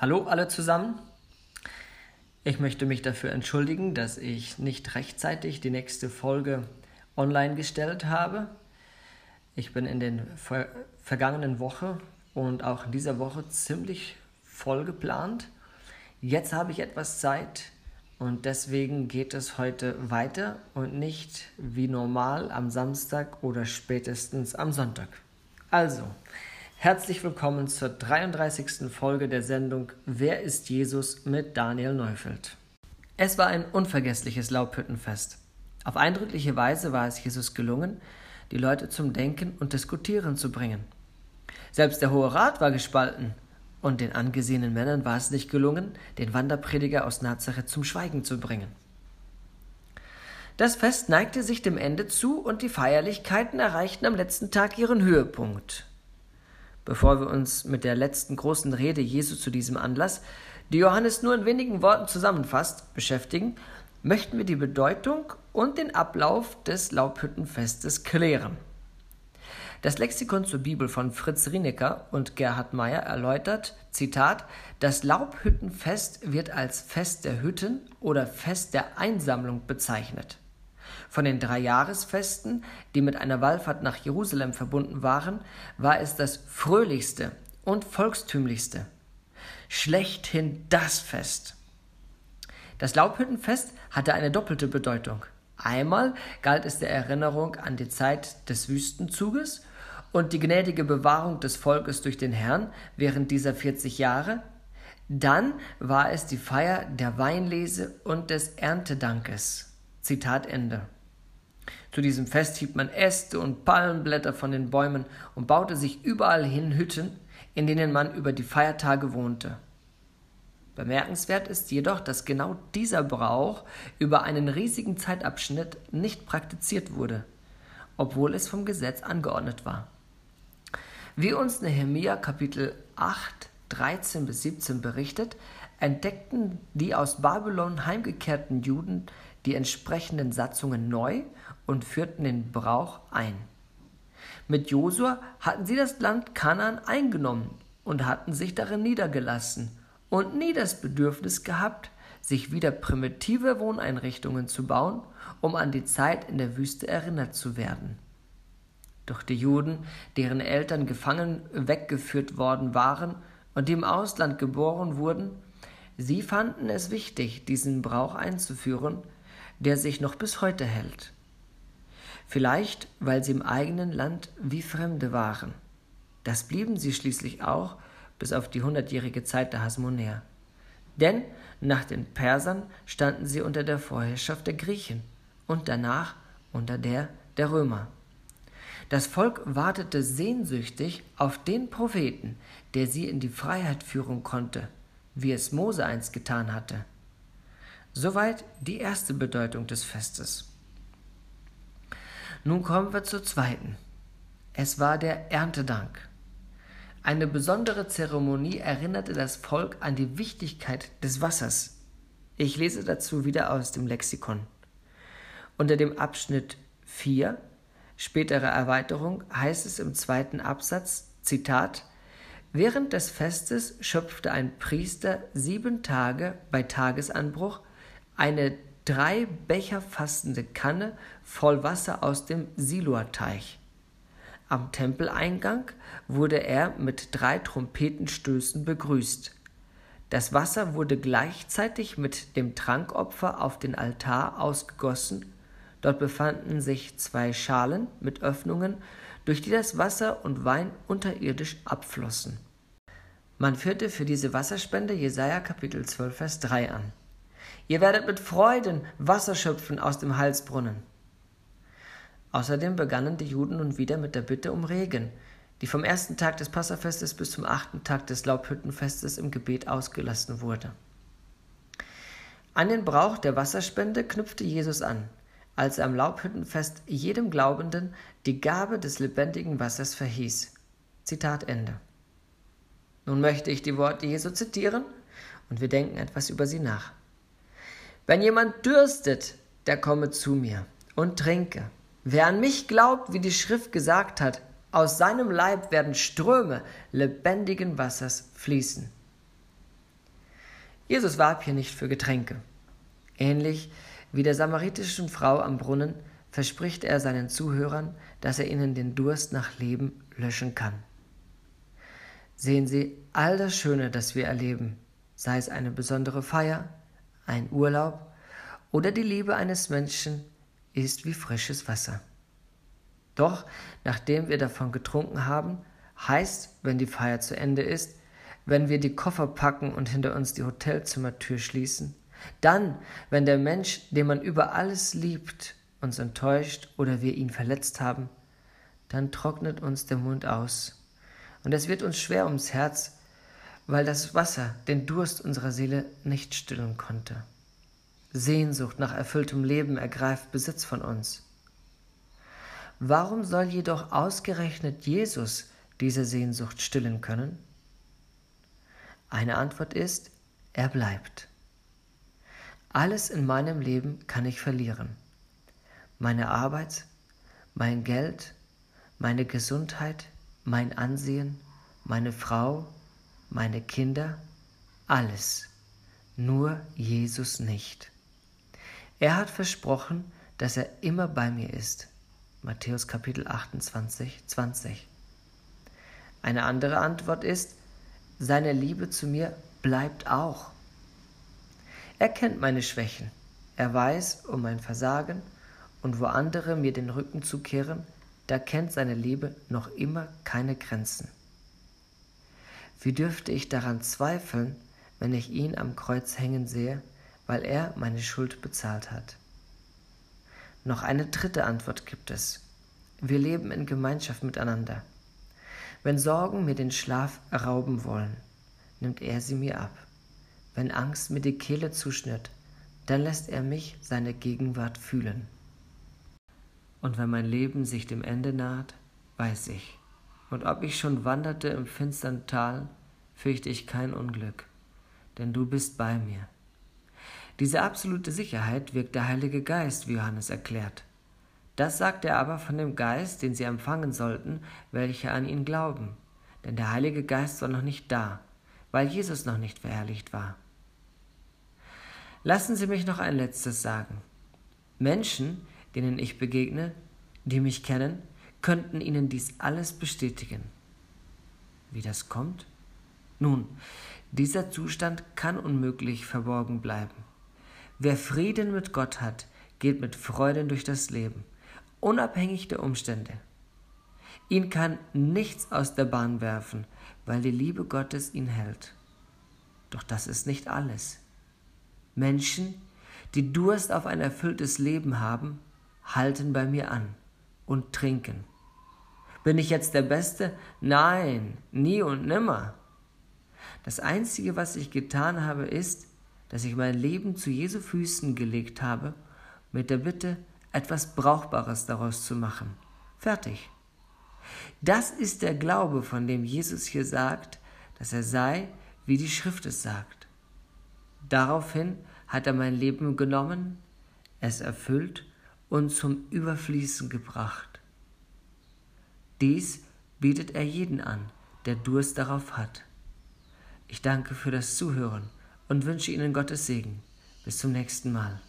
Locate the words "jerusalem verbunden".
83.96-85.02